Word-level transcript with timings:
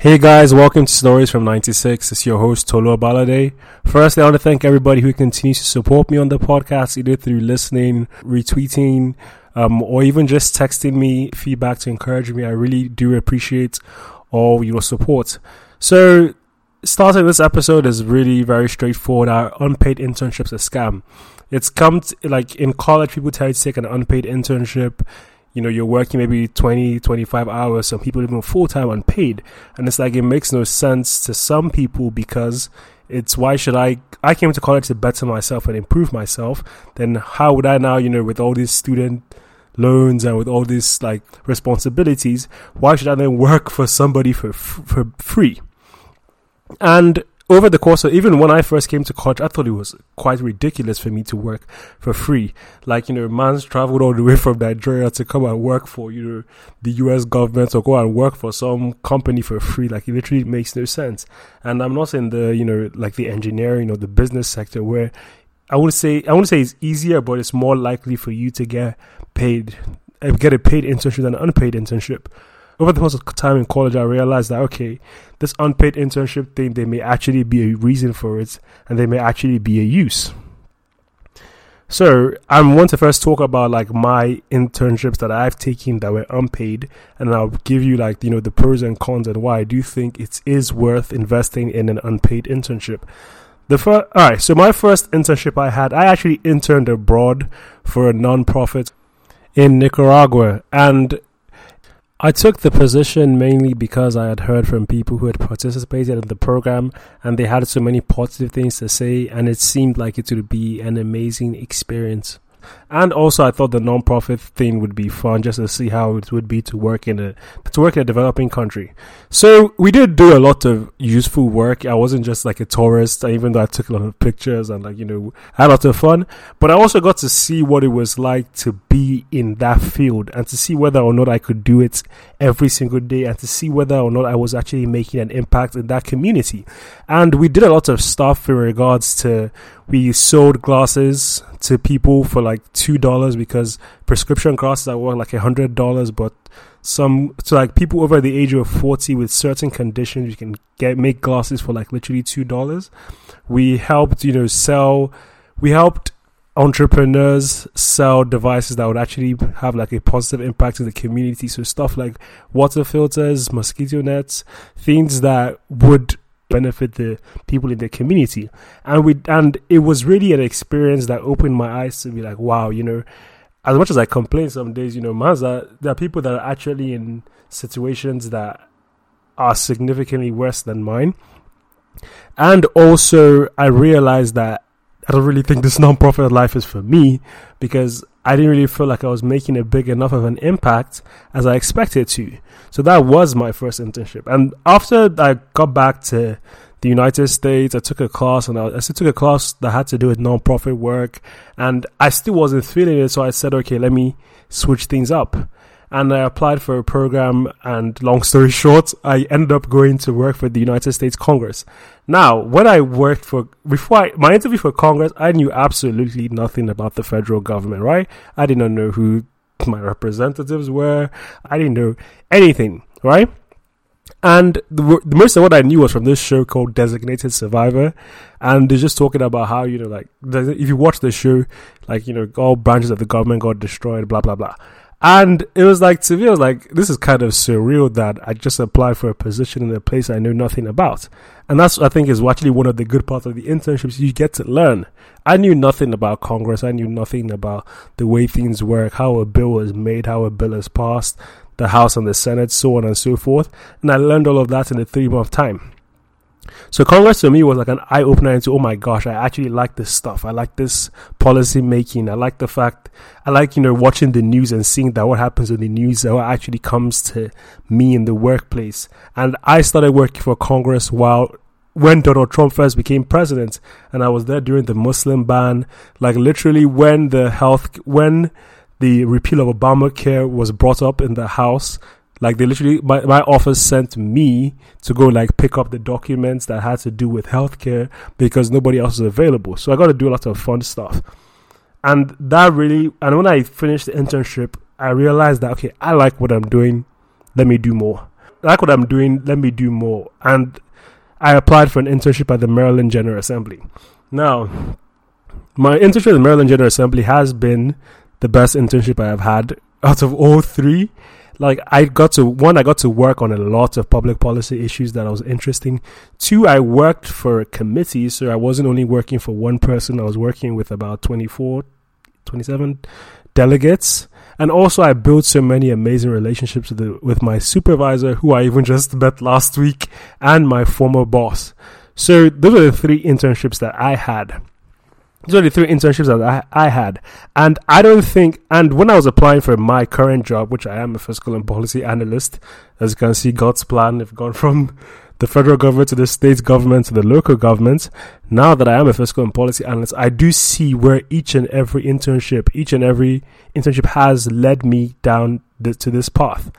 Hey 0.00 0.16
guys, 0.16 0.54
welcome 0.54 0.86
to 0.86 0.92
Stories 0.94 1.28
from 1.28 1.44
96. 1.44 2.10
It's 2.10 2.24
your 2.24 2.38
host, 2.38 2.66
Tolo 2.66 2.96
Balade. 2.98 3.52
Firstly, 3.84 4.22
I 4.22 4.24
want 4.24 4.34
to 4.36 4.38
thank 4.38 4.64
everybody 4.64 5.02
who 5.02 5.12
continues 5.12 5.58
to 5.58 5.64
support 5.64 6.10
me 6.10 6.16
on 6.16 6.30
the 6.30 6.38
podcast, 6.38 6.96
either 6.96 7.16
through 7.16 7.40
listening, 7.40 8.08
retweeting, 8.22 9.14
um, 9.54 9.82
or 9.82 10.02
even 10.02 10.26
just 10.26 10.56
texting 10.56 10.94
me 10.94 11.28
feedback 11.34 11.80
to 11.80 11.90
encourage 11.90 12.32
me. 12.32 12.46
I 12.46 12.48
really 12.48 12.88
do 12.88 13.14
appreciate 13.14 13.78
all 14.30 14.64
your 14.64 14.80
support. 14.80 15.38
So, 15.78 16.32
starting 16.82 17.26
this 17.26 17.38
episode 17.38 17.84
is 17.84 18.02
really 18.02 18.42
very 18.42 18.70
straightforward. 18.70 19.28
Our 19.28 19.52
unpaid 19.60 19.98
internships 19.98 20.50
a 20.50 20.54
scam. 20.54 21.02
It's 21.50 21.68
come 21.68 22.00
to, 22.00 22.16
like 22.24 22.56
in 22.56 22.72
college, 22.72 23.10
people 23.10 23.30
tell 23.32 23.48
you 23.48 23.52
to 23.52 23.62
take 23.62 23.76
an 23.76 23.84
unpaid 23.84 24.24
internship 24.24 25.06
you 25.52 25.62
know, 25.62 25.68
you're 25.68 25.84
working 25.84 26.18
maybe 26.18 26.46
20, 26.46 27.00
25 27.00 27.48
hours, 27.48 27.88
some 27.88 28.00
people 28.00 28.22
even 28.22 28.42
full 28.42 28.68
time 28.68 28.90
unpaid. 28.90 29.42
And 29.76 29.88
it's 29.88 29.98
like, 29.98 30.14
it 30.14 30.22
makes 30.22 30.52
no 30.52 30.64
sense 30.64 31.24
to 31.26 31.34
some 31.34 31.70
people 31.70 32.10
because 32.10 32.70
it's 33.08 33.36
why 33.36 33.56
should 33.56 33.74
I, 33.74 33.98
I 34.22 34.34
came 34.34 34.52
to 34.52 34.60
college 34.60 34.86
to 34.86 34.94
better 34.94 35.26
myself 35.26 35.66
and 35.66 35.76
improve 35.76 36.12
myself. 36.12 36.62
Then 36.94 37.16
how 37.16 37.54
would 37.54 37.66
I 37.66 37.78
now, 37.78 37.96
you 37.96 38.08
know, 38.08 38.22
with 38.22 38.38
all 38.38 38.54
these 38.54 38.70
student 38.70 39.22
loans 39.76 40.24
and 40.24 40.36
with 40.36 40.46
all 40.46 40.64
these 40.64 41.02
like 41.02 41.22
responsibilities, 41.46 42.46
why 42.74 42.94
should 42.94 43.08
I 43.08 43.16
then 43.16 43.36
work 43.36 43.70
for 43.70 43.86
somebody 43.86 44.32
for, 44.32 44.52
for 44.52 45.10
free? 45.18 45.60
And 46.80 47.24
over 47.50 47.68
the 47.68 47.78
course 47.78 48.04
of 48.04 48.14
even 48.14 48.38
when 48.38 48.48
I 48.50 48.62
first 48.62 48.88
came 48.88 49.02
to 49.02 49.12
college, 49.12 49.40
I 49.40 49.48
thought 49.48 49.66
it 49.66 49.72
was 49.72 49.96
quite 50.14 50.40
ridiculous 50.40 51.00
for 51.00 51.10
me 51.10 51.24
to 51.24 51.36
work 51.36 51.68
for 51.98 52.14
free. 52.14 52.54
Like, 52.86 53.08
you 53.08 53.14
know, 53.16 53.28
man's 53.28 53.64
traveled 53.64 54.00
all 54.00 54.14
the 54.14 54.22
way 54.22 54.36
from 54.36 54.58
Nigeria 54.58 55.10
to 55.10 55.24
come 55.24 55.44
and 55.44 55.60
work 55.60 55.88
for, 55.88 56.12
you 56.12 56.22
know, 56.22 56.44
the 56.80 56.92
US 56.92 57.24
government 57.24 57.74
or 57.74 57.82
go 57.82 57.98
and 57.98 58.14
work 58.14 58.36
for 58.36 58.52
some 58.52 58.92
company 59.02 59.42
for 59.42 59.58
free. 59.58 59.88
Like, 59.88 60.06
it 60.06 60.14
literally 60.14 60.44
makes 60.44 60.76
no 60.76 60.84
sense. 60.84 61.26
And 61.64 61.82
I'm 61.82 61.92
not 61.92 62.14
in 62.14 62.30
the, 62.30 62.54
you 62.54 62.64
know, 62.64 62.88
like 62.94 63.16
the 63.16 63.28
engineering 63.28 63.90
or 63.90 63.96
the 63.96 64.08
business 64.08 64.46
sector 64.46 64.84
where 64.84 65.10
I 65.68 65.76
would 65.76 65.92
say, 65.92 66.22
I 66.28 66.32
wouldn't 66.32 66.48
say 66.48 66.60
it's 66.60 66.76
easier, 66.80 67.20
but 67.20 67.40
it's 67.40 67.52
more 67.52 67.76
likely 67.76 68.14
for 68.14 68.30
you 68.30 68.52
to 68.52 68.64
get 68.64 68.96
paid, 69.34 69.76
uh, 70.22 70.30
get 70.30 70.52
a 70.52 70.58
paid 70.60 70.84
internship 70.84 71.24
than 71.24 71.34
an 71.34 71.42
unpaid 71.42 71.74
internship 71.74 72.26
over 72.80 72.92
the 72.92 73.00
course 73.00 73.14
of 73.14 73.24
time 73.36 73.58
in 73.58 73.66
college, 73.66 73.94
I 73.94 74.02
realized 74.02 74.50
that 74.50 74.60
okay, 74.62 74.98
this 75.38 75.54
unpaid 75.58 75.94
internship 75.94 76.56
thing, 76.56 76.72
there 76.72 76.86
may 76.86 77.00
actually 77.00 77.42
be 77.42 77.70
a 77.70 77.76
reason 77.76 78.12
for 78.12 78.40
it, 78.40 78.58
and 78.88 78.98
there 78.98 79.06
may 79.06 79.18
actually 79.18 79.58
be 79.58 79.78
a 79.80 79.84
use. 79.84 80.32
So 81.88 82.32
I 82.48 82.62
want 82.62 82.90
to 82.90 82.96
first 82.96 83.20
talk 83.20 83.40
about 83.40 83.70
like 83.70 83.92
my 83.92 84.40
internships 84.50 85.18
that 85.18 85.30
I've 85.30 85.56
taken 85.56 85.98
that 85.98 86.12
were 86.12 86.26
unpaid, 86.30 86.88
and 87.18 87.34
I'll 87.34 87.48
give 87.48 87.82
you 87.82 87.96
like 87.96 88.24
you 88.24 88.30
know 88.30 88.40
the 88.40 88.50
pros 88.50 88.80
and 88.80 88.98
cons 88.98 89.26
and 89.26 89.36
why 89.38 89.58
I 89.58 89.64
do 89.64 89.82
think 89.82 90.18
it 90.18 90.40
is 90.46 90.72
worth 90.72 91.12
investing 91.12 91.68
in 91.68 91.88
an 91.88 92.00
unpaid 92.02 92.44
internship. 92.44 93.02
The 93.68 93.76
first, 93.76 94.06
all 94.14 94.30
right. 94.30 94.40
So 94.40 94.54
my 94.54 94.72
first 94.72 95.10
internship 95.10 95.60
I 95.60 95.70
had, 95.70 95.92
I 95.92 96.06
actually 96.06 96.40
interned 96.44 96.88
abroad 96.88 97.48
for 97.84 98.08
a 98.08 98.12
non-profit 98.12 98.92
in 99.54 99.78
Nicaragua, 99.78 100.62
and 100.72 101.20
I 102.22 102.32
took 102.32 102.60
the 102.60 102.70
position 102.70 103.38
mainly 103.38 103.72
because 103.72 104.14
I 104.14 104.28
had 104.28 104.40
heard 104.40 104.68
from 104.68 104.86
people 104.86 105.16
who 105.16 105.26
had 105.26 105.40
participated 105.40 106.18
in 106.18 106.28
the 106.28 106.36
program 106.36 106.92
and 107.24 107.38
they 107.38 107.46
had 107.46 107.66
so 107.66 107.80
many 107.80 108.02
positive 108.02 108.52
things 108.52 108.78
to 108.78 108.90
say, 108.90 109.26
and 109.26 109.48
it 109.48 109.58
seemed 109.58 109.96
like 109.96 110.18
it 110.18 110.30
would 110.30 110.50
be 110.50 110.82
an 110.82 110.98
amazing 110.98 111.54
experience. 111.54 112.38
And 112.92 113.12
also, 113.12 113.44
I 113.44 113.52
thought 113.52 113.70
the 113.70 113.78
non-profit 113.78 114.40
thing 114.40 114.80
would 114.80 114.96
be 114.96 115.08
fun 115.08 115.42
just 115.42 115.60
to 115.60 115.68
see 115.68 115.90
how 115.90 116.16
it 116.16 116.32
would 116.32 116.48
be 116.48 116.60
to 116.62 116.76
work 116.76 117.06
in 117.06 117.20
a 117.20 117.34
to 117.70 117.80
work 117.80 117.96
in 117.96 118.00
a 118.00 118.04
developing 118.04 118.48
country. 118.48 118.94
So 119.28 119.74
we 119.78 119.92
did 119.92 120.16
do 120.16 120.36
a 120.36 120.40
lot 120.40 120.64
of 120.64 120.90
useful 120.98 121.48
work. 121.48 121.86
I 121.86 121.94
wasn't 121.94 122.24
just 122.24 122.44
like 122.44 122.58
a 122.58 122.64
tourist, 122.64 123.22
even 123.22 123.52
though 123.52 123.62
I 123.62 123.66
took 123.66 123.90
a 123.90 123.92
lot 123.92 124.02
of 124.02 124.18
pictures 124.18 124.70
and 124.70 124.82
like 124.82 124.98
you 124.98 125.04
know 125.04 125.32
had 125.54 125.66
a 125.66 125.68
lot 125.68 125.84
of 125.84 125.94
fun. 125.94 126.26
But 126.58 126.72
I 126.72 126.74
also 126.74 127.00
got 127.00 127.16
to 127.18 127.28
see 127.28 127.62
what 127.62 127.84
it 127.84 127.88
was 127.88 128.18
like 128.18 128.52
to 128.54 128.72
be 128.88 129.24
in 129.30 129.54
that 129.56 129.80
field 129.80 130.30
and 130.34 130.44
to 130.48 130.56
see 130.56 130.74
whether 130.74 130.98
or 130.98 131.12
not 131.12 131.28
I 131.28 131.38
could 131.38 131.62
do 131.62 131.80
it 131.80 132.02
every 132.40 132.68
single 132.68 132.98
day 132.98 133.22
and 133.22 133.38
to 133.38 133.46
see 133.46 133.70
whether 133.70 133.98
or 133.98 134.10
not 134.10 134.24
I 134.24 134.34
was 134.34 134.52
actually 134.52 134.86
making 134.86 135.20
an 135.20 135.30
impact 135.30 135.76
in 135.76 135.86
that 135.86 136.02
community. 136.02 136.66
And 137.08 137.36
we 137.36 137.48
did 137.48 137.62
a 137.62 137.72
lot 137.72 137.88
of 137.88 138.00
stuff 138.00 138.48
in 138.48 138.56
regards 138.56 139.14
to 139.22 139.52
we 139.86 140.12
sold 140.12 140.62
glasses 140.62 141.42
to 141.60 141.78
people 141.78 142.24
for 142.24 142.40
like 142.40 142.72
two 142.80 142.96
dollars 142.96 143.36
because 143.36 143.78
prescription 144.06 144.56
glasses 144.56 144.88
are 144.88 144.96
worth 144.96 145.18
like 145.18 145.34
a 145.34 145.40
hundred 145.40 145.74
dollars, 145.74 146.10
but 146.10 146.32
some 146.82 147.34
so 147.44 147.56
like 147.56 147.74
people 147.74 148.00
over 148.00 148.20
the 148.20 148.36
age 148.38 148.54
of 148.54 148.66
forty 148.66 149.14
with 149.14 149.30
certain 149.30 149.70
conditions 149.70 150.30
you 150.30 150.36
can 150.36 150.54
get 150.78 150.96
make 150.96 151.20
glasses 151.20 151.60
for 151.60 151.74
like 151.74 151.92
literally 151.92 152.22
two 152.22 152.42
dollars. 152.42 152.90
We 153.48 153.76
helped, 153.76 154.24
you 154.24 154.32
know, 154.32 154.46
sell 154.46 155.12
we 155.60 155.70
helped 155.70 156.12
entrepreneurs 156.56 157.68
sell 157.74 158.24
devices 158.24 158.76
that 158.76 158.86
would 158.86 158.96
actually 158.96 159.36
have 159.56 159.74
like 159.74 159.92
a 159.92 160.00
positive 160.00 160.40
impact 160.40 160.80
in 160.80 160.86
the 160.86 160.92
community. 160.92 161.48
So 161.48 161.62
stuff 161.62 161.96
like 161.96 162.16
water 162.52 162.82
filters, 162.84 163.52
mosquito 163.52 164.00
nets, 164.00 164.42
things 164.76 165.20
that 165.20 165.60
would 165.68 166.16
benefit 166.50 166.96
the 166.96 167.18
people 167.46 167.72
in 167.72 167.78
the 167.78 167.88
community. 167.88 168.50
And 168.84 169.04
we 169.04 169.20
and 169.26 169.56
it 169.70 169.78
was 169.78 170.04
really 170.04 170.32
an 170.34 170.40
experience 170.40 171.06
that 171.06 171.22
opened 171.22 171.54
my 171.54 171.84
eyes 171.84 172.02
to 172.02 172.10
be 172.10 172.20
like, 172.20 172.38
wow, 172.38 172.68
you 172.68 172.82
know, 172.82 173.02
as 173.64 173.76
much 173.78 173.90
as 173.90 173.96
I 173.96 174.04
complain 174.04 174.50
some 174.50 174.74
days, 174.74 174.94
you 174.94 175.00
know, 175.00 175.14
Mazda, 175.14 175.76
there 175.80 175.92
are 175.92 175.96
people 175.96 176.20
that 176.22 176.34
are 176.34 176.50
actually 176.50 176.92
in 176.92 177.22
situations 177.48 178.30
that 178.30 178.60
are 179.38 179.54
significantly 179.54 180.30
worse 180.30 180.60
than 180.60 180.82
mine. 180.82 181.14
And 182.36 182.66
also 182.74 183.48
I 183.56 183.66
realized 183.66 184.34
that 184.34 184.64
I 185.10 185.12
don't 185.12 185.24
really 185.24 185.42
think 185.42 185.64
this 185.64 185.78
non-profit 185.80 186.30
life 186.30 186.54
is 186.54 186.64
for 186.64 186.84
me 186.84 187.20
because 187.58 188.04
I 188.24 188.36
didn't 188.36 188.52
really 188.52 188.68
feel 188.68 188.86
like 188.86 189.02
I 189.02 189.08
was 189.08 189.24
making 189.24 189.56
a 189.56 189.64
big 189.64 189.88
enough 189.88 190.12
of 190.12 190.24
an 190.24 190.38
impact 190.38 191.02
as 191.34 191.46
I 191.46 191.56
expected 191.56 192.06
to. 192.06 192.38
So 192.70 192.80
that 192.82 193.04
was 193.06 193.34
my 193.34 193.50
first 193.50 193.80
internship. 193.80 194.32
And 194.32 194.54
after 194.64 195.12
I 195.18 195.34
got 195.52 195.74
back 195.74 196.00
to 196.02 196.38
the 196.80 196.88
United 196.88 197.26
States, 197.26 197.74
I 197.74 197.80
took 197.80 197.98
a 197.98 198.08
class 198.08 198.46
and 198.46 198.56
I, 198.56 198.78
still 198.78 198.94
took 198.94 199.08
a 199.08 199.12
class 199.12 199.52
that 199.54 199.72
had 199.72 199.88
to 199.88 199.98
do 199.98 200.06
with 200.06 200.20
non-profit 200.20 200.76
work 200.76 201.20
and 201.58 201.86
I 201.98 202.10
still 202.10 202.34
wasn't 202.34 202.64
feeling 202.64 202.98
it. 202.98 203.08
So 203.08 203.22
I 203.22 203.30
said, 203.30 203.52
okay, 203.52 203.78
let 203.78 203.90
me 203.90 204.14
switch 204.48 204.84
things 204.84 205.10
up 205.10 205.36
and 205.90 206.12
I 206.12 206.20
applied 206.20 206.62
for 206.62 206.78
a 206.78 206.84
program. 206.84 207.48
And 207.64 208.00
long 208.02 208.22
story 208.22 208.50
short, 208.62 208.94
I 209.04 209.26
ended 209.30 209.52
up 209.52 209.68
going 209.68 209.98
to 209.98 210.12
work 210.12 210.36
for 210.36 210.48
the 210.48 210.60
United 210.60 210.92
States 210.92 211.16
Congress. 211.16 211.64
Now, 212.06 212.38
when 212.38 212.66
I 212.66 212.80
worked 212.80 213.24
for 213.24 213.48
before 213.66 213.98
I, 213.98 214.12
my 214.16 214.34
interview 214.34 214.58
for 214.58 214.72
Congress, 214.72 215.12
I 215.16 215.32
knew 215.32 215.50
absolutely 215.52 216.28
nothing 216.28 216.68
about 216.68 216.94
the 216.94 217.02
federal 217.02 217.40
government. 217.40 217.82
Right? 217.82 218.08
I 218.36 218.46
did 218.46 218.58
not 218.58 218.70
know 218.70 218.90
who 218.92 219.24
my 219.66 219.80
representatives 219.80 220.70
were. 220.70 221.10
I 221.44 221.58
didn't 221.58 221.74
know 221.74 221.96
anything. 222.30 222.82
Right? 223.02 223.28
And 224.22 224.60
the, 224.70 225.00
the, 225.04 225.16
most 225.16 225.36
of 225.36 225.42
what 225.42 225.54
I 225.54 225.62
knew 225.62 225.80
was 225.80 225.92
from 225.92 226.04
this 226.04 226.20
show 226.20 226.44
called 226.44 226.74
Designated 226.74 227.32
Survivor. 227.32 227.94
And 228.40 228.68
they're 228.68 228.76
just 228.76 228.98
talking 228.98 229.22
about 229.22 229.48
how, 229.48 229.64
you 229.64 229.78
know, 229.78 229.88
like, 229.88 230.08
if 230.22 230.68
you 230.68 230.76
watch 230.76 231.00
the 231.00 231.10
show, 231.10 231.44
like, 231.88 232.06
you 232.06 232.12
know, 232.12 232.28
all 232.36 232.56
branches 232.56 232.90
of 232.90 232.98
the 232.98 233.06
government 233.06 233.40
got 233.40 233.58
destroyed, 233.60 234.08
blah, 234.08 234.20
blah, 234.20 234.34
blah. 234.34 234.54
And 235.02 235.44
it 235.54 235.64
was 235.64 235.80
like, 235.80 236.02
to 236.02 236.16
me, 236.16 236.26
I 236.26 236.30
was 236.30 236.40
like, 236.40 236.68
this 236.70 236.90
is 236.90 236.98
kind 236.98 237.22
of 237.22 237.30
surreal 237.30 237.92
that 237.94 238.18
I 238.28 238.34
just 238.34 238.60
applied 238.60 238.98
for 238.98 239.08
a 239.08 239.14
position 239.14 239.62
in 239.62 239.74
a 239.74 239.80
place 239.80 240.10
I 240.10 240.18
know 240.18 240.32
nothing 240.32 240.66
about. 240.66 241.08
And 241.48 241.58
that's, 241.58 241.78
I 241.78 241.88
think, 241.88 242.08
is 242.08 242.22
actually 242.22 242.50
one 242.50 242.66
of 242.66 242.76
the 242.76 242.84
good 242.84 243.06
parts 243.06 243.24
of 243.24 243.34
the 243.34 243.44
internships. 243.44 243.98
You 243.98 244.12
get 244.12 244.34
to 244.34 244.44
learn. 244.44 244.84
I 245.24 245.38
knew 245.38 245.54
nothing 245.54 245.94
about 245.94 246.20
Congress. 246.20 246.62
I 246.62 246.72
knew 246.72 246.86
nothing 246.86 247.30
about 247.30 247.66
the 247.96 248.06
way 248.06 248.26
things 248.26 248.62
work, 248.62 248.94
how 248.94 249.18
a 249.20 249.24
bill 249.24 249.58
is 249.60 249.72
made, 249.72 250.04
how 250.04 250.24
a 250.24 250.30
bill 250.30 250.52
is 250.52 250.68
passed, 250.68 251.18
the 251.56 251.68
House 251.68 251.96
and 251.96 252.06
the 252.06 252.14
Senate, 252.14 252.52
so 252.52 252.76
on 252.76 252.84
and 252.84 252.96
so 252.96 253.16
forth. 253.16 253.48
And 253.80 253.90
I 253.90 253.96
learned 253.96 254.26
all 254.26 254.38
of 254.38 254.48
that 254.48 254.70
in 254.70 254.78
a 254.78 254.84
three 254.84 255.08
month 255.08 255.30
time. 255.30 255.72
So 256.70 256.84
Congress 256.84 257.20
to 257.20 257.30
me 257.30 257.42
was 257.42 257.58
like 257.58 257.68
an 257.68 257.80
eye 257.90 258.02
opener 258.02 258.32
into, 258.32 258.52
oh 258.52 258.58
my 258.58 258.76
gosh, 258.76 259.06
I 259.06 259.12
actually 259.12 259.48
like 259.48 259.76
this 259.76 259.90
stuff. 259.90 260.24
I 260.24 260.30
like 260.30 260.56
this 260.56 260.90
policy 261.18 261.60
making. 261.60 262.08
I 262.08 262.14
like 262.14 262.38
the 262.38 262.48
fact, 262.48 262.90
I 263.26 263.30
like, 263.30 263.56
you 263.56 263.62
know, 263.62 263.74
watching 263.74 264.12
the 264.12 264.22
news 264.22 264.52
and 264.52 264.64
seeing 264.64 264.92
that 264.92 265.06
what 265.06 265.18
happens 265.18 265.50
in 265.50 265.60
the 265.60 265.68
news, 265.68 266.02
that 266.02 266.14
what 266.14 266.24
actually 266.24 266.58
comes 266.58 267.02
to 267.02 267.30
me 267.68 267.94
in 267.94 268.04
the 268.04 268.14
workplace. 268.14 268.88
And 269.16 269.36
I 269.44 269.60
started 269.60 269.92
working 269.92 270.22
for 270.22 270.36
Congress 270.36 270.90
while 270.90 271.34
when 271.72 272.00
Donald 272.00 272.30
Trump 272.30 272.52
first 272.52 272.76
became 272.76 273.04
president, 273.04 273.60
and 273.92 274.02
I 274.02 274.08
was 274.08 274.24
there 274.24 274.40
during 274.40 274.64
the 274.64 274.74
Muslim 274.74 275.24
ban, 275.24 275.66
like 276.00 276.16
literally 276.16 276.66
when 276.66 277.10
the 277.10 277.30
health, 277.30 277.76
when 277.84 278.30
the 278.80 279.04
repeal 279.04 279.40
of 279.40 279.56
Obamacare 279.56 280.28
was 280.28 280.50
brought 280.52 280.82
up 280.82 281.00
in 281.00 281.14
the 281.14 281.28
House, 281.28 281.78
like 282.20 282.36
they 282.36 282.46
literally, 282.46 282.80
my, 282.82 283.00
my 283.00 283.20
office 283.22 283.60
sent 283.60 283.96
me 283.96 284.54
to 284.82 284.92
go 284.94 285.06
like 285.08 285.36
pick 285.36 285.56
up 285.56 285.70
the 285.70 285.78
documents 285.78 286.46
that 286.46 286.62
had 286.62 286.78
to 286.80 286.90
do 286.90 287.08
with 287.08 287.26
healthcare 287.26 287.88
because 288.18 288.50
nobody 288.50 288.78
else 288.78 288.98
was 288.98 289.06
available. 289.06 289.56
So 289.56 289.72
I 289.72 289.76
got 289.76 289.86
to 289.86 289.94
do 289.94 290.08
a 290.08 290.10
lot 290.10 290.26
of 290.26 290.38
fun 290.38 290.60
stuff. 290.60 291.00
And 291.82 292.14
that 292.20 292.52
really, 292.52 292.92
and 293.00 293.16
when 293.16 293.26
I 293.26 293.42
finished 293.42 293.86
the 293.86 293.92
internship, 293.92 294.56
I 294.78 294.90
realized 294.90 295.40
that, 295.40 295.52
okay, 295.52 295.72
I 295.80 295.92
like 295.92 296.20
what 296.20 296.30
I'm 296.30 296.42
doing. 296.42 296.84
Let 297.36 297.46
me 297.46 297.56
do 297.56 297.72
more. 297.72 298.08
like 298.42 298.60
what 298.60 298.70
I'm 298.70 298.86
doing. 298.86 299.24
Let 299.24 299.38
me 299.38 299.50
do 299.50 299.70
more. 299.70 300.10
And 300.22 300.58
I 301.20 301.34
applied 301.36 301.70
for 301.70 301.80
an 301.80 301.86
internship 301.86 302.32
at 302.32 302.40
the 302.40 302.46
Maryland 302.48 302.90
General 302.90 303.18
Assembly. 303.18 303.60
Now, 304.10 304.76
my 305.56 305.78
internship 305.78 306.08
at 306.08 306.12
the 306.12 306.20
Maryland 306.20 306.48
General 306.48 306.68
Assembly 306.68 307.02
has 307.02 307.32
been 307.32 307.76
the 308.20 308.28
best 308.28 308.56
internship 308.56 309.02
I 309.02 309.08
have 309.08 309.20
had 309.20 309.58
out 309.82 310.02
of 310.02 310.14
all 310.14 310.40
three. 310.40 310.90
Like 311.40 311.58
I 311.68 311.86
got 311.86 312.12
to 312.12 312.26
one, 312.26 312.58
I 312.58 312.62
got 312.62 312.76
to 312.78 312.90
work 312.90 313.22
on 313.22 313.32
a 313.32 313.36
lot 313.38 313.78
of 313.78 313.88
public 313.88 314.20
policy 314.20 314.62
issues 314.62 314.92
that 314.92 315.06
I 315.06 315.10
was 315.10 315.22
interesting. 315.22 315.80
Two, 316.18 316.46
I 316.46 316.60
worked 316.60 317.06
for 317.06 317.40
a 317.40 317.46
committee, 317.46 318.10
so 318.10 318.30
I 318.30 318.36
wasn't 318.36 318.68
only 318.68 318.84
working 318.84 319.18
for 319.18 319.32
one 319.34 319.58
person. 319.58 319.98
I 319.98 320.02
was 320.02 320.18
working 320.18 320.54
with 320.54 320.70
about 320.70 321.00
24, 321.00 321.64
27 322.26 322.80
delegates. 323.32 324.06
And 324.38 324.50
also, 324.50 324.82
I 324.82 324.92
built 324.92 325.24
so 325.24 325.40
many 325.40 325.70
amazing 325.70 326.10
relationships 326.10 326.68
with, 326.68 326.78
the, 326.78 326.98
with 327.02 327.22
my 327.22 327.38
supervisor, 327.38 328.16
who 328.16 328.32
I 328.32 328.42
even 328.42 328.64
just 328.64 328.94
met 328.94 329.22
last 329.22 329.56
week, 329.56 329.86
and 330.20 330.46
my 330.46 330.66
former 330.66 331.06
boss. 331.06 331.54
So 331.94 332.28
those 332.28 332.54
are 332.54 332.70
the 332.70 332.72
three 332.72 333.02
internships 333.02 333.58
that 333.60 333.74
I 333.80 333.96
had. 333.96 334.42
These 335.26 335.34
are 335.34 335.42
the 335.42 335.50
three 335.50 335.66
internships 335.66 336.06
that 336.06 336.22
I, 336.22 336.42
I 336.52 336.68
had. 336.70 336.98
And 337.36 337.58
I 337.68 337.82
don't 337.82 338.02
think, 338.02 338.40
and 338.50 338.72
when 338.72 338.88
I 338.88 338.96
was 338.96 339.04
applying 339.04 339.42
for 339.42 339.56
my 339.56 339.84
current 339.84 340.24
job, 340.24 340.50
which 340.50 340.66
I 340.66 340.78
am 340.78 340.94
a 340.94 340.98
fiscal 340.98 341.34
and 341.34 341.46
policy 341.46 341.84
analyst, 341.84 342.40
as 342.80 342.92
you 342.92 342.96
can 342.96 343.14
see, 343.14 343.30
God's 343.30 343.62
plan, 343.62 344.00
have 344.00 344.14
gone 344.14 344.32
from 344.32 344.76
the 345.18 345.26
federal 345.26 345.58
government 345.58 345.90
to 345.90 345.94
the 345.94 346.06
state 346.06 346.42
government 346.42 346.86
to 346.86 346.94
the 346.94 347.06
local 347.06 347.36
government. 347.36 347.90
Now 348.30 348.54
that 348.54 348.66
I 348.66 348.78
am 348.78 348.88
a 348.88 348.94
fiscal 348.94 349.22
and 349.22 349.34
policy 349.34 349.62
analyst, 349.62 349.92
I 349.94 350.08
do 350.08 350.32
see 350.32 350.74
where 350.74 351.02
each 351.10 351.34
and 351.34 351.46
every 351.48 351.82
internship, 351.82 352.48
each 352.54 352.72
and 352.72 352.82
every 352.82 353.22
internship 353.54 353.86
has 353.86 354.30
led 354.32 354.64
me 354.64 354.94
down 355.02 355.42
the, 355.60 355.74
to 355.74 355.90
this 355.90 356.08
path. 356.08 356.50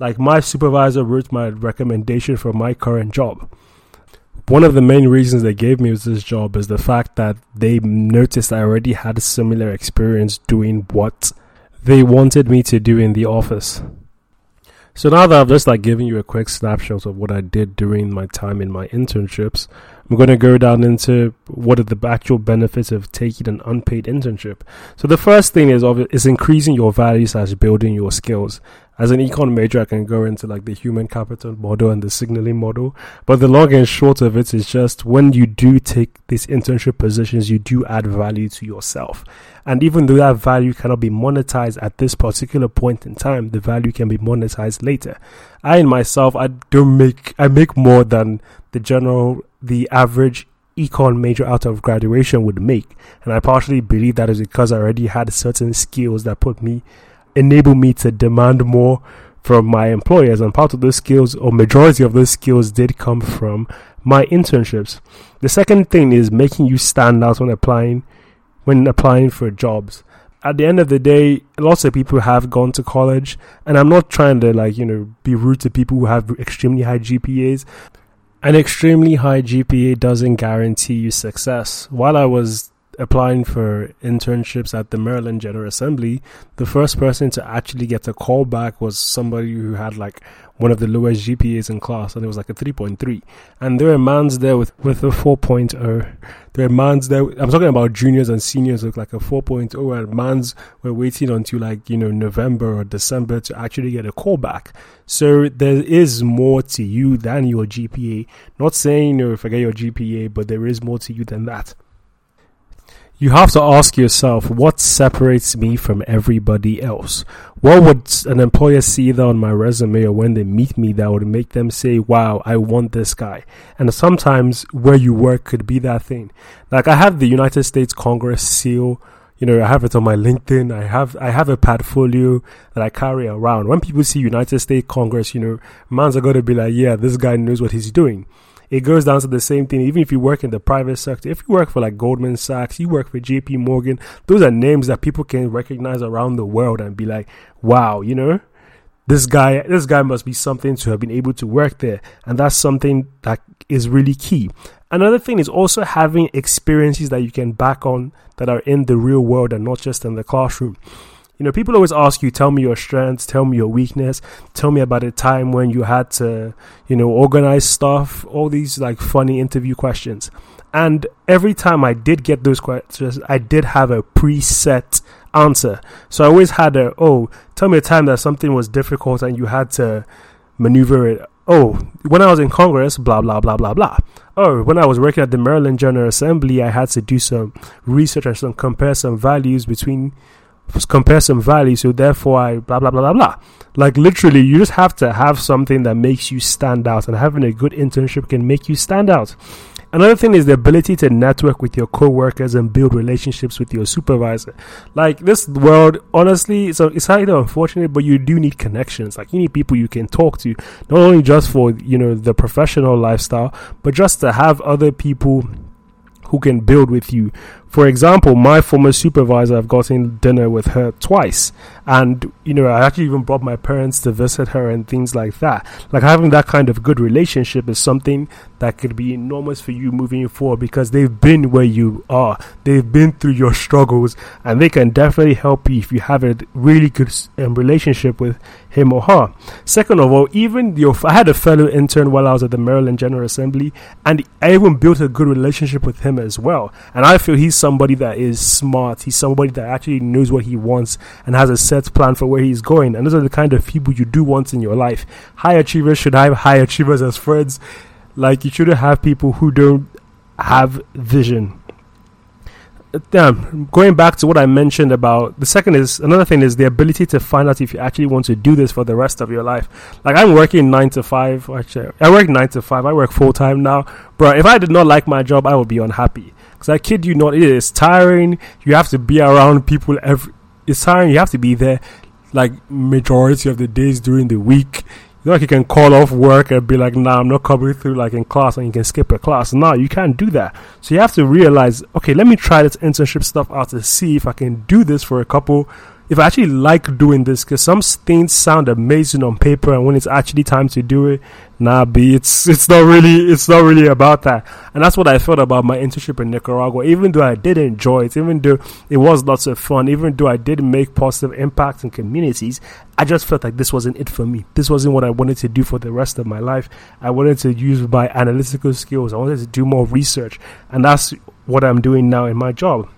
Like 0.00 0.18
my 0.18 0.40
supervisor 0.40 1.04
wrote 1.04 1.30
my 1.30 1.50
recommendation 1.50 2.36
for 2.36 2.52
my 2.52 2.74
current 2.74 3.14
job 3.14 3.48
one 4.48 4.64
of 4.64 4.72
the 4.72 4.80
main 4.80 5.08
reasons 5.08 5.42
they 5.42 5.52
gave 5.52 5.78
me 5.78 5.90
this 5.90 6.24
job 6.24 6.56
is 6.56 6.68
the 6.68 6.78
fact 6.78 7.16
that 7.16 7.36
they 7.54 7.78
noticed 7.80 8.52
I 8.52 8.60
already 8.60 8.94
had 8.94 9.18
a 9.18 9.20
similar 9.20 9.70
experience 9.70 10.38
doing 10.38 10.86
what 10.90 11.32
they 11.82 12.02
wanted 12.02 12.48
me 12.48 12.62
to 12.64 12.80
do 12.80 12.98
in 12.98 13.12
the 13.12 13.26
office. 13.26 13.82
So 14.94 15.10
now 15.10 15.26
that 15.28 15.40
I've 15.40 15.48
just 15.48 15.66
like 15.66 15.82
given 15.82 16.06
you 16.06 16.18
a 16.18 16.24
quick 16.24 16.48
snapshot 16.48 17.06
of 17.06 17.16
what 17.16 17.30
I 17.30 17.40
did 17.40 17.76
during 17.76 18.12
my 18.12 18.26
time 18.26 18.60
in 18.60 18.72
my 18.72 18.88
internships, 18.88 19.68
I'm 20.10 20.16
going 20.16 20.28
to 20.28 20.36
go 20.36 20.58
down 20.58 20.82
into 20.82 21.34
what 21.46 21.78
are 21.78 21.84
the 21.84 22.08
actual 22.08 22.38
benefits 22.38 22.90
of 22.90 23.12
taking 23.12 23.48
an 23.48 23.60
unpaid 23.64 24.06
internship. 24.06 24.62
So 24.96 25.06
the 25.06 25.16
first 25.16 25.52
thing 25.52 25.68
is 25.68 25.84
is 26.10 26.26
increasing 26.26 26.74
your 26.74 26.92
values 26.92 27.36
as 27.36 27.54
building 27.54 27.94
your 27.94 28.10
skills 28.10 28.60
as 28.98 29.12
an 29.12 29.20
econ 29.20 29.52
major, 29.54 29.80
I 29.80 29.84
can 29.84 30.04
go 30.04 30.24
into 30.24 30.48
like 30.48 30.64
the 30.64 30.74
human 30.74 31.06
capital 31.06 31.54
model 31.56 31.90
and 31.90 32.02
the 32.02 32.10
signaling 32.10 32.56
model. 32.56 32.96
But 33.26 33.38
the 33.38 33.46
long 33.46 33.72
and 33.72 33.88
short 33.88 34.20
of 34.20 34.36
it 34.36 34.52
is 34.52 34.66
just 34.66 35.04
when 35.04 35.32
you 35.32 35.46
do 35.46 35.78
take 35.78 36.26
these 36.26 36.48
internship 36.48 36.98
positions, 36.98 37.48
you 37.48 37.60
do 37.60 37.86
add 37.86 38.08
value 38.08 38.48
to 38.48 38.66
yourself. 38.66 39.24
And 39.64 39.84
even 39.84 40.06
though 40.06 40.16
that 40.16 40.36
value 40.36 40.74
cannot 40.74 40.98
be 40.98 41.10
monetized 41.10 41.78
at 41.80 41.98
this 41.98 42.16
particular 42.16 42.66
point 42.66 43.06
in 43.06 43.14
time, 43.14 43.50
the 43.50 43.60
value 43.60 43.92
can 43.92 44.08
be 44.08 44.18
monetized 44.18 44.82
later. 44.82 45.18
I 45.62 45.76
in 45.76 45.86
myself, 45.86 46.34
I 46.34 46.48
don't 46.48 46.96
make, 46.96 47.34
I 47.38 47.46
make 47.46 47.76
more 47.76 48.02
than 48.02 48.40
the 48.72 48.80
general, 48.80 49.44
the 49.62 49.88
average 49.92 50.48
econ 50.76 51.18
major 51.18 51.44
out 51.46 51.66
of 51.66 51.82
graduation 51.82 52.42
would 52.44 52.60
make. 52.60 52.96
And 53.24 53.32
I 53.32 53.38
partially 53.38 53.80
believe 53.80 54.16
that 54.16 54.30
is 54.30 54.40
because 54.40 54.72
I 54.72 54.78
already 54.78 55.06
had 55.06 55.32
certain 55.32 55.72
skills 55.72 56.24
that 56.24 56.40
put 56.40 56.62
me 56.62 56.82
enable 57.38 57.74
me 57.74 57.94
to 57.94 58.10
demand 58.10 58.64
more 58.64 59.00
from 59.42 59.66
my 59.66 59.88
employers. 59.88 60.40
And 60.40 60.52
part 60.52 60.74
of 60.74 60.80
those 60.80 60.96
skills 60.96 61.34
or 61.34 61.52
majority 61.52 62.02
of 62.02 62.12
those 62.12 62.30
skills 62.30 62.70
did 62.70 62.98
come 62.98 63.20
from 63.20 63.68
my 64.04 64.26
internships. 64.26 65.00
The 65.40 65.48
second 65.48 65.90
thing 65.90 66.12
is 66.12 66.30
making 66.30 66.66
you 66.66 66.78
stand 66.78 67.22
out 67.22 67.40
when 67.40 67.50
applying 67.50 68.02
when 68.64 68.86
applying 68.86 69.30
for 69.30 69.50
jobs. 69.50 70.02
At 70.42 70.56
the 70.56 70.66
end 70.66 70.78
of 70.78 70.88
the 70.88 70.98
day 70.98 71.42
lots 71.58 71.84
of 71.84 71.94
people 71.94 72.20
have 72.20 72.50
gone 72.50 72.70
to 72.72 72.82
college 72.82 73.36
and 73.66 73.76
i'm 73.76 73.88
not 73.88 74.08
trying 74.08 74.38
to 74.40 74.52
like 74.52 74.78
you 74.78 74.84
know 74.84 75.12
be 75.24 75.34
rude 75.34 75.60
to 75.60 75.68
people 75.68 75.98
who 75.98 76.06
have 76.06 76.30
extremely 76.38 76.82
high 76.82 77.00
gpas 77.00 77.64
an 78.42 78.54
extremely 78.54 79.16
high 79.16 79.42
gpa 79.42 79.98
doesn't 79.98 80.36
guarantee 80.36 80.94
you 80.94 81.10
success. 81.10 81.88
While 81.90 82.16
i 82.16 82.24
was 82.24 82.70
applying 82.98 83.44
for 83.44 83.94
internships 84.02 84.78
at 84.78 84.90
the 84.90 84.98
Maryland 84.98 85.40
General 85.40 85.68
Assembly, 85.68 86.20
the 86.56 86.66
first 86.66 86.98
person 86.98 87.30
to 87.30 87.48
actually 87.48 87.86
get 87.86 88.08
a 88.08 88.12
call 88.12 88.44
back 88.44 88.80
was 88.80 88.98
somebody 88.98 89.52
who 89.52 89.74
had 89.74 89.96
like 89.96 90.20
one 90.56 90.72
of 90.72 90.80
the 90.80 90.88
lowest 90.88 91.24
GPAs 91.24 91.70
in 91.70 91.78
class, 91.78 92.16
and 92.16 92.24
it 92.24 92.26
was 92.26 92.36
like 92.36 92.50
a 92.50 92.54
3.3. 92.54 93.22
And 93.60 93.80
there 93.80 93.88
were 93.88 93.98
mans 93.98 94.40
there 94.40 94.56
with, 94.56 94.76
with 94.80 95.04
a 95.04 95.10
4.0. 95.10 96.16
There 96.54 96.68
were 96.68 96.74
mans 96.74 97.06
there, 97.06 97.22
I'm 97.40 97.50
talking 97.50 97.68
about 97.68 97.92
juniors 97.92 98.28
and 98.28 98.42
seniors 98.42 98.82
with 98.82 98.96
like 98.96 99.12
a 99.12 99.18
4.0, 99.18 99.96
and 99.96 100.12
mans 100.12 100.56
were 100.82 100.92
waiting 100.92 101.30
until 101.30 101.60
like, 101.60 101.88
you 101.88 101.96
know, 101.96 102.10
November 102.10 102.76
or 102.76 102.82
December 102.82 103.38
to 103.38 103.56
actually 103.56 103.92
get 103.92 104.06
a 104.06 104.12
call 104.12 104.36
back. 104.36 104.72
So 105.06 105.48
there 105.48 105.80
is 105.82 106.24
more 106.24 106.62
to 106.62 106.82
you 106.82 107.16
than 107.16 107.46
your 107.46 107.64
GPA. 107.64 108.26
Not 108.58 108.74
saying, 108.74 109.20
you 109.20 109.28
know, 109.28 109.36
forget 109.36 109.60
your 109.60 109.72
GPA, 109.72 110.34
but 110.34 110.48
there 110.48 110.66
is 110.66 110.82
more 110.82 110.98
to 110.98 111.12
you 111.12 111.24
than 111.24 111.44
that 111.44 111.74
you 113.20 113.30
have 113.30 113.50
to 113.50 113.60
ask 113.60 113.96
yourself 113.96 114.48
what 114.48 114.78
separates 114.78 115.56
me 115.56 115.74
from 115.74 116.04
everybody 116.06 116.80
else. 116.80 117.24
What 117.60 117.82
would 117.82 118.08
an 118.26 118.38
employer 118.38 118.80
see 118.80 119.10
there 119.10 119.26
on 119.26 119.38
my 119.38 119.50
resume 119.50 120.04
or 120.04 120.12
when 120.12 120.34
they 120.34 120.44
meet 120.44 120.78
me 120.78 120.92
that 120.92 121.10
would 121.10 121.26
make 121.26 121.48
them 121.48 121.72
say, 121.72 121.98
wow, 121.98 122.40
I 122.44 122.56
want 122.58 122.92
this 122.92 123.14
guy? 123.14 123.42
And 123.76 123.92
sometimes 123.92 124.62
where 124.70 124.94
you 124.94 125.12
work 125.12 125.42
could 125.42 125.66
be 125.66 125.80
that 125.80 126.02
thing. 126.02 126.30
Like 126.70 126.86
I 126.86 126.94
have 126.94 127.18
the 127.18 127.26
United 127.26 127.64
States 127.64 127.92
Congress 127.92 128.46
seal. 128.46 129.02
You 129.38 129.48
know, 129.48 129.64
I 129.64 129.66
have 129.66 129.82
it 129.82 129.96
on 129.96 130.04
my 130.04 130.14
LinkedIn. 130.14 130.72
I 130.72 130.86
have, 130.86 131.16
I 131.16 131.30
have 131.30 131.48
a 131.48 131.56
portfolio 131.56 132.40
that 132.74 132.84
I 132.84 132.88
carry 132.88 133.26
around. 133.26 133.66
When 133.66 133.80
people 133.80 134.04
see 134.04 134.20
United 134.20 134.60
States 134.60 134.86
Congress, 134.88 135.34
you 135.34 135.40
know, 135.40 135.58
mans 135.90 136.16
are 136.16 136.20
to 136.20 136.42
be 136.42 136.54
like, 136.54 136.72
yeah, 136.72 136.94
this 136.94 137.16
guy 137.16 137.34
knows 137.34 137.60
what 137.60 137.72
he's 137.72 137.90
doing 137.90 138.26
it 138.70 138.80
goes 138.80 139.04
down 139.04 139.20
to 139.20 139.26
the 139.26 139.40
same 139.40 139.66
thing. 139.66 139.80
Even 139.80 140.02
if 140.02 140.12
you 140.12 140.20
work 140.20 140.44
in 140.44 140.50
the 140.50 140.60
private 140.60 140.96
sector, 140.96 141.28
if 141.28 141.42
you 141.46 141.54
work 141.54 141.70
for 141.70 141.80
like 141.80 141.96
Goldman 141.96 142.36
Sachs, 142.36 142.78
you 142.78 142.88
work 142.88 143.10
for 143.10 143.20
JP 143.20 143.58
Morgan, 143.58 143.98
those 144.26 144.42
are 144.42 144.50
names 144.50 144.86
that 144.88 145.00
people 145.00 145.24
can 145.24 145.50
recognize 145.50 146.02
around 146.02 146.36
the 146.36 146.46
world 146.46 146.80
and 146.80 146.96
be 146.96 147.06
like, 147.06 147.28
wow, 147.62 148.00
you 148.00 148.14
know, 148.14 148.40
this 149.06 149.24
guy, 149.26 149.62
this 149.62 149.86
guy 149.86 150.02
must 150.02 150.26
be 150.26 150.34
something 150.34 150.76
to 150.76 150.90
have 150.90 151.00
been 151.00 151.10
able 151.10 151.32
to 151.34 151.46
work 151.46 151.78
there. 151.78 152.02
And 152.26 152.38
that's 152.38 152.56
something 152.56 153.08
that 153.22 153.40
is 153.68 153.88
really 153.88 154.14
key. 154.14 154.50
Another 154.90 155.18
thing 155.18 155.38
is 155.38 155.48
also 155.48 155.82
having 155.82 156.30
experiences 156.32 157.08
that 157.08 157.22
you 157.22 157.30
can 157.30 157.52
back 157.52 157.86
on 157.86 158.12
that 158.36 158.48
are 158.48 158.60
in 158.60 158.84
the 158.84 158.96
real 158.96 159.20
world 159.20 159.52
and 159.52 159.64
not 159.64 159.80
just 159.80 160.04
in 160.04 160.14
the 160.14 160.24
classroom. 160.24 160.76
You 161.38 161.44
know, 161.44 161.52
people 161.52 161.76
always 161.76 161.92
ask 161.92 162.20
you, 162.20 162.32
tell 162.32 162.50
me 162.50 162.62
your 162.62 162.74
strengths, 162.74 163.24
tell 163.24 163.44
me 163.44 163.56
your 163.56 163.68
weakness, 163.68 164.20
tell 164.54 164.72
me 164.72 164.80
about 164.80 165.04
a 165.04 165.12
time 165.12 165.52
when 165.52 165.70
you 165.70 165.84
had 165.84 166.10
to, 166.12 166.52
you 166.88 166.96
know, 166.96 167.08
organize 167.08 167.64
stuff, 167.64 168.24
all 168.26 168.48
these 168.48 168.78
like 168.78 168.98
funny 168.98 169.38
interview 169.38 169.76
questions. 169.76 170.32
And 170.74 171.06
every 171.28 171.54
time 171.54 171.84
I 171.84 171.94
did 171.94 172.24
get 172.24 172.42
those 172.42 172.58
questions, 172.58 173.20
I 173.28 173.38
did 173.38 173.66
have 173.66 173.92
a 173.92 174.02
preset 174.02 175.00
answer. 175.32 175.80
So 176.08 176.24
I 176.24 176.26
always 176.26 176.50
had 176.50 176.76
a, 176.76 176.92
oh, 176.98 177.30
tell 177.54 177.68
me 177.68 177.78
a 177.78 177.82
time 177.82 178.06
that 178.06 178.18
something 178.18 178.52
was 178.52 178.68
difficult 178.68 179.22
and 179.22 179.38
you 179.38 179.46
had 179.46 179.70
to 179.72 180.04
maneuver 180.58 181.06
it. 181.06 181.22
Oh, 181.46 181.74
when 182.02 182.20
I 182.20 182.26
was 182.26 182.40
in 182.40 182.50
Congress, 182.50 182.98
blah, 182.98 183.22
blah, 183.22 183.40
blah, 183.40 183.56
blah, 183.56 183.74
blah. 183.74 183.98
Oh, 184.36 184.62
when 184.64 184.76
I 184.76 184.86
was 184.86 184.98
working 184.98 185.22
at 185.22 185.30
the 185.30 185.38
Maryland 185.38 185.78
General 185.78 186.08
Assembly, 186.08 186.62
I 186.62 186.70
had 186.70 186.90
to 186.90 187.00
do 187.00 187.20
some 187.20 187.54
research 187.86 188.26
and 188.26 188.36
some 188.36 188.54
compare 188.54 188.94
some 188.94 189.16
values 189.16 189.64
between 189.66 190.12
compare 190.88 191.20
some 191.20 191.40
value, 191.40 191.76
so 191.76 191.92
therefore 191.92 192.40
I 192.40 192.58
blah 192.58 192.80
blah 192.80 192.90
blah 192.90 193.00
blah 193.00 193.12
blah. 193.12 193.36
Like 193.76 193.96
literally, 193.96 194.40
you 194.40 194.58
just 194.58 194.72
have 194.72 194.94
to 194.96 195.12
have 195.12 195.40
something 195.40 195.82
that 195.84 195.94
makes 195.94 196.30
you 196.30 196.40
stand 196.40 196.88
out, 196.88 197.08
and 197.08 197.16
having 197.16 197.44
a 197.44 197.52
good 197.52 197.72
internship 197.72 198.28
can 198.28 198.46
make 198.46 198.68
you 198.68 198.74
stand 198.74 199.10
out. 199.10 199.36
Another 199.90 200.16
thing 200.16 200.34
is 200.34 200.44
the 200.44 200.52
ability 200.52 200.96
to 200.96 201.08
network 201.08 201.62
with 201.62 201.74
your 201.74 201.86
coworkers 201.86 202.54
and 202.54 202.70
build 202.70 202.92
relationships 202.92 203.58
with 203.58 203.72
your 203.72 203.86
supervisor. 203.86 204.54
Like 204.94 205.20
this 205.20 205.48
world, 205.48 205.98
honestly, 206.12 206.66
it's 206.66 207.06
kind 207.06 207.28
of 207.30 207.38
unfortunate, 207.38 207.94
but 207.94 208.04
you 208.04 208.18
do 208.18 208.38
need 208.38 208.58
connections. 208.58 209.16
Like 209.16 209.32
you 209.32 209.38
need 209.38 209.54
people 209.54 209.78
you 209.78 209.88
can 209.88 210.06
talk 210.06 210.36
to, 210.38 210.54
not 210.90 210.98
only 211.00 211.22
just 211.22 211.50
for 211.50 211.70
you 211.70 211.96
know 211.96 212.14
the 212.14 212.34
professional 212.34 212.98
lifestyle, 212.98 213.54
but 213.82 213.94
just 213.94 214.20
to 214.20 214.32
have 214.32 214.60
other 214.60 214.92
people 214.92 215.48
who 216.26 216.38
can 216.38 216.60
build 216.60 216.90
with 216.90 217.10
you. 217.10 217.32
For 217.68 217.86
example, 217.86 218.34
my 218.34 218.60
former 218.60 218.92
supervisor, 218.92 219.56
I've 219.56 219.68
gotten 219.68 220.16
dinner 220.18 220.48
with 220.48 220.66
her 220.68 220.92
twice. 220.92 221.52
And, 221.86 222.32
you 222.44 222.52
know, 222.54 222.66
I 222.66 222.84
actually 222.84 223.04
even 223.04 223.22
brought 223.22 223.42
my 223.42 223.56
parents 223.56 224.00
to 224.02 224.12
visit 224.12 224.48
her 224.48 224.70
and 224.70 224.86
things 224.86 225.14
like 225.14 225.38
that. 225.38 225.66
Like 225.92 226.02
having 226.02 226.30
that 226.30 226.46
kind 226.46 226.68
of 226.68 226.82
good 226.82 227.00
relationship 227.00 227.68
is 227.68 227.78
something 227.78 228.28
that 228.58 228.76
could 228.76 228.96
be 228.96 229.14
enormous 229.14 229.60
for 229.60 229.72
you 229.72 229.92
moving 229.92 230.28
forward 230.28 230.60
because 230.60 230.90
they've 230.90 231.20
been 231.20 231.50
where 231.50 231.64
you 231.64 232.04
are. 232.10 232.38
They've 232.64 232.90
been 232.90 233.12
through 233.12 233.32
your 233.32 233.54
struggles 233.54 234.16
and 234.44 234.60
they 234.60 234.68
can 234.68 234.90
definitely 234.90 235.34
help 235.34 235.68
you 235.70 235.78
if 235.78 235.92
you 235.92 236.00
have 236.00 236.24
a 236.24 236.36
really 236.54 236.90
good 236.90 237.12
um, 237.38 237.54
relationship 237.54 238.20
with 238.20 238.38
him 238.68 238.92
or 238.92 239.02
her. 239.02 239.32
Second 239.64 240.00
of 240.00 240.12
all, 240.12 240.28
even 240.32 240.76
your, 240.76 240.94
I 241.04 241.12
had 241.12 241.28
a 241.28 241.34
fellow 241.34 241.68
intern 241.68 242.10
while 242.10 242.26
I 242.26 242.32
was 242.32 242.42
at 242.42 242.50
the 242.50 242.58
Maryland 242.58 242.98
General 242.98 243.24
Assembly, 243.24 243.72
and 244.04 244.24
I 244.42 244.54
even 244.54 244.76
built 244.76 245.00
a 245.00 245.08
good 245.08 245.28
relationship 245.28 245.84
with 245.84 246.00
him 246.00 246.18
as 246.18 246.38
well. 246.38 246.72
And 246.94 247.04
I 247.04 247.18
feel 247.18 247.36
he's 247.36 247.54
somebody 247.58 247.94
that 247.96 248.18
is 248.18 248.40
smart. 248.40 249.02
He's 249.02 249.16
somebody 249.16 249.50
that 249.52 249.66
actually 249.66 250.00
knows 250.00 250.32
what 250.32 250.44
he 250.44 250.56
wants 250.56 250.98
and 251.26 251.34
has 251.34 251.50
a 251.50 251.56
set 251.56 251.92
plan 251.94 252.14
for 252.14 252.26
where 252.26 252.42
he's 252.42 252.62
going. 252.62 252.94
And 252.94 253.06
those 253.06 253.14
are 253.14 253.20
the 253.20 253.28
kind 253.28 253.52
of 253.52 253.66
people 253.66 253.92
you 253.92 254.04
do 254.04 254.24
want 254.24 254.54
in 254.54 254.60
your 254.60 254.76
life. 254.76 255.04
High 255.36 255.54
achievers 255.54 255.98
should 255.98 256.14
have 256.14 256.32
high 256.32 256.56
achievers 256.56 257.02
as 257.02 257.16
friends. 257.16 257.60
Like 258.16 258.44
you 258.44 258.50
shouldn't 258.50 258.78
have 258.78 259.02
people 259.02 259.32
who 259.34 259.50
don't 259.50 259.88
have 260.38 260.80
vision 260.94 261.60
damn, 263.10 263.66
going 263.66 263.94
back 263.94 264.16
to 264.16 264.26
what 264.26 264.38
I 264.38 264.46
mentioned 264.46 264.92
about 264.92 265.38
the 265.38 265.46
second 265.46 265.76
is 265.76 266.00
another 266.00 266.24
thing 266.24 266.42
is 266.42 266.56
the 266.56 266.64
ability 266.64 267.06
to 267.06 267.20
find 267.20 267.48
out 267.48 267.60
if 267.60 267.74
you 267.74 267.80
actually 267.80 268.06
want 268.06 268.24
to 268.26 268.36
do 268.36 268.54
this 268.54 268.72
for 268.72 268.84
the 268.84 268.96
rest 268.96 269.20
of 269.20 269.30
your 269.30 269.42
life. 269.42 269.68
Like 270.04 270.16
I'm 270.16 270.34
working 270.34 270.70
nine 270.70 270.90
to 270.90 271.02
five. 271.02 271.48
Actually, 271.50 271.92
I 272.00 272.10
work 272.10 272.28
nine 272.28 272.48
to 272.50 272.62
five. 272.62 272.86
I 272.86 272.92
work 272.92 273.12
full 273.12 273.32
time 273.32 273.62
now, 273.62 273.84
bro. 274.16 274.30
If 274.30 274.46
I 274.46 274.58
did 274.58 274.70
not 274.70 274.86
like 274.86 275.06
my 275.06 275.22
job, 275.22 275.46
I 275.46 275.54
would 275.54 275.68
be 275.68 275.78
unhappy. 275.78 276.34
Because 276.58 276.68
I 276.68 276.78
kid 276.78 277.06
you 277.06 277.14
not, 277.14 277.34
it 277.34 277.42
is 277.42 277.70
tiring. 277.70 278.38
You 278.64 278.74
have 278.74 278.88
to 278.88 278.98
be 278.98 279.20
around 279.20 279.66
people 279.66 279.96
every. 280.02 280.32
It's 280.66 280.84
tiring. 280.84 281.12
You 281.12 281.18
have 281.18 281.30
to 281.30 281.38
be 281.38 281.54
there, 281.54 281.80
like 282.32 282.52
majority 282.68 283.48
of 283.48 283.56
the 283.58 283.68
days 283.68 284.00
during 284.00 284.28
the 284.28 284.36
week 284.36 284.84
You 285.24 285.30
know, 285.30 285.32
like 285.32 285.40
you 285.40 285.48
can 285.48 285.64
call 285.64 285.94
off 285.94 286.12
work 286.12 286.52
and 286.52 286.64
be 286.64 286.76
like, 286.76 286.94
nah, 286.94 287.18
I'm 287.18 287.28
not 287.28 287.42
coming 287.42 287.74
through 287.74 287.96
like 287.96 288.12
in 288.12 288.24
class 288.24 288.56
and 288.56 288.66
you 288.66 288.72
can 288.72 288.84
skip 288.84 289.10
a 289.10 289.18
class. 289.18 289.52
No, 289.52 289.74
you 289.74 289.88
can't 289.88 290.16
do 290.16 290.30
that. 290.30 290.54
So 290.80 290.94
you 290.94 291.00
have 291.00 291.14
to 291.14 291.26
realize, 291.26 291.82
okay, 291.96 292.14
let 292.14 292.28
me 292.28 292.36
try 292.36 292.62
this 292.62 292.76
internship 292.76 293.24
stuff 293.24 293.50
out 293.50 293.70
to 293.70 293.82
see 293.82 294.14
if 294.14 294.28
I 294.28 294.32
can 294.32 294.62
do 294.68 294.84
this 294.84 295.02
for 295.02 295.20
a 295.20 295.24
couple 295.24 295.68
if 296.08 296.18
I 296.18 296.26
actually 296.26 296.46
like 296.46 296.96
doing 296.96 297.24
this, 297.24 297.44
because 297.44 297.60
some 297.60 297.82
things 297.82 298.32
sound 298.32 298.68
amazing 298.68 299.22
on 299.22 299.36
paper, 299.36 299.74
and 299.74 299.84
when 299.84 299.94
it's 299.94 300.06
actually 300.06 300.42
time 300.42 300.68
to 300.68 300.82
do 300.82 301.06
it, 301.06 301.20
nah, 301.58 301.84
be 301.84 302.14
it's 302.14 302.46
it's 302.48 302.68
not 302.68 302.80
really 302.80 303.30
it's 303.30 303.48
not 303.48 303.62
really 303.62 303.86
about 303.86 304.22
that. 304.22 304.46
And 304.72 304.82
that's 304.82 304.96
what 304.96 305.06
I 305.06 305.18
felt 305.18 305.38
about 305.38 305.64
my 305.64 305.76
internship 305.76 306.18
in 306.20 306.30
Nicaragua. 306.30 306.84
Even 306.84 307.12
though 307.12 307.22
I 307.22 307.34
did 307.34 307.58
enjoy 307.58 308.06
it, 308.06 308.16
even 308.16 308.40
though 308.40 308.58
it 308.88 308.96
was 308.96 309.24
lots 309.24 309.46
of 309.46 309.58
fun, 309.58 309.88
even 309.88 310.16
though 310.16 310.28
I 310.28 310.38
did 310.38 310.62
make 310.62 310.94
positive 310.94 311.38
impact 311.38 311.84
in 311.84 311.90
communities, 311.90 312.60
I 312.96 313.04
just 313.04 313.26
felt 313.26 313.44
like 313.44 313.58
this 313.58 313.72
wasn't 313.72 313.98
it 313.98 314.08
for 314.08 314.24
me. 314.24 314.46
This 314.54 314.70
wasn't 314.70 314.94
what 314.94 315.04
I 315.04 315.10
wanted 315.10 315.36
to 315.38 315.48
do 315.48 315.62
for 315.62 315.78
the 315.78 315.92
rest 315.92 316.18
of 316.18 316.26
my 316.26 316.38
life. 316.38 316.70
I 317.02 317.10
wanted 317.10 317.38
to 317.40 317.52
use 317.52 317.86
my 317.86 318.08
analytical 318.08 318.72
skills. 318.72 319.12
I 319.12 319.16
wanted 319.16 319.40
to 319.40 319.46
do 319.46 319.66
more 319.66 319.84
research, 319.86 320.40
and 320.70 320.84
that's 320.84 321.12
what 321.44 321.64
I'm 321.64 321.82
doing 321.82 322.08
now 322.08 322.24
in 322.24 322.36
my 322.36 322.52
job. 322.52 322.88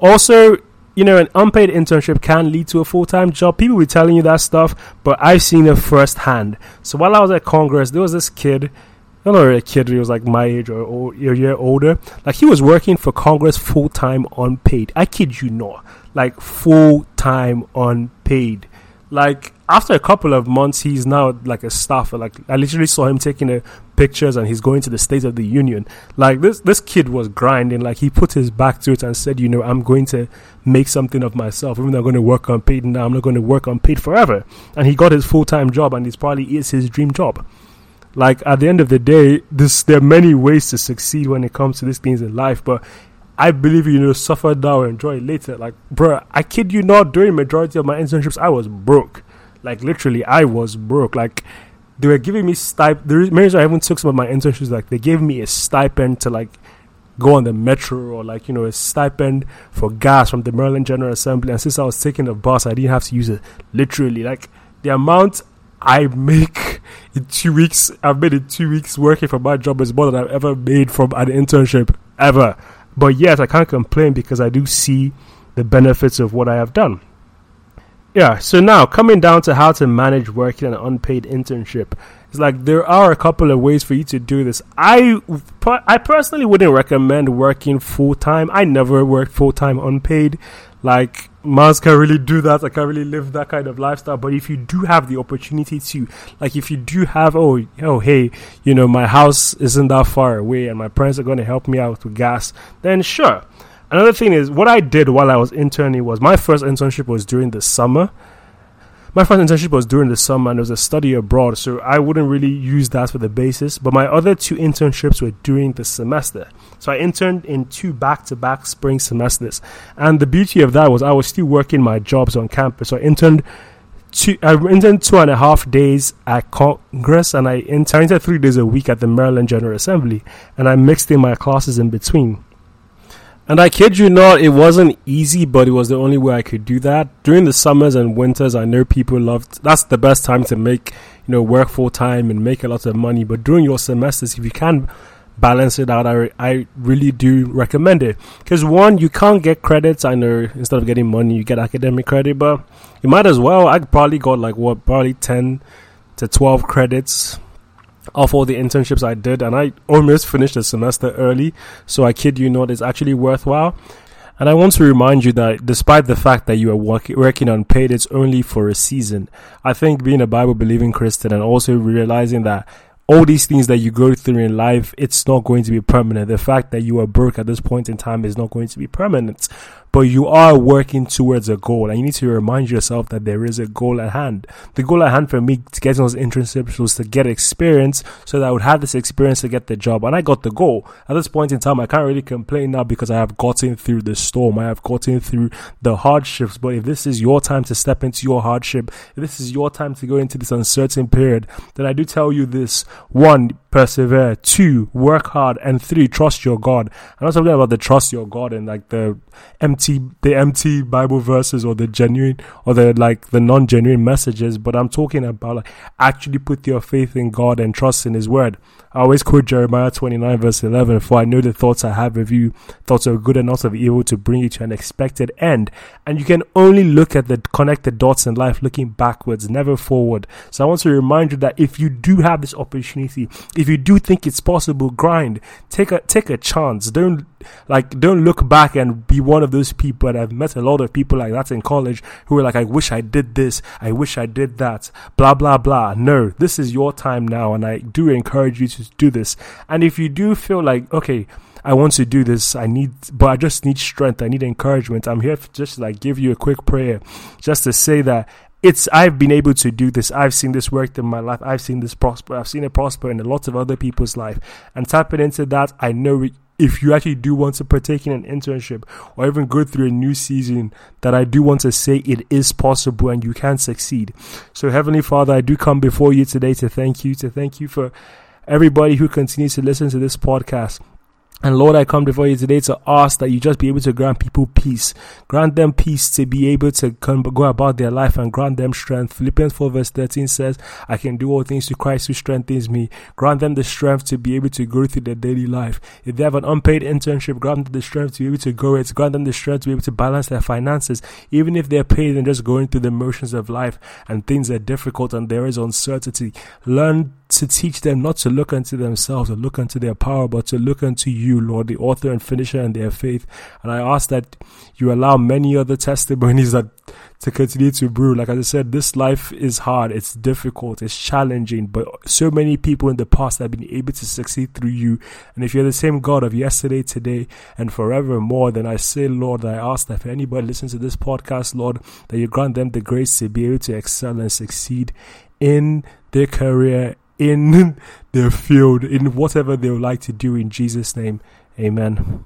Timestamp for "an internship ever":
71.12-72.56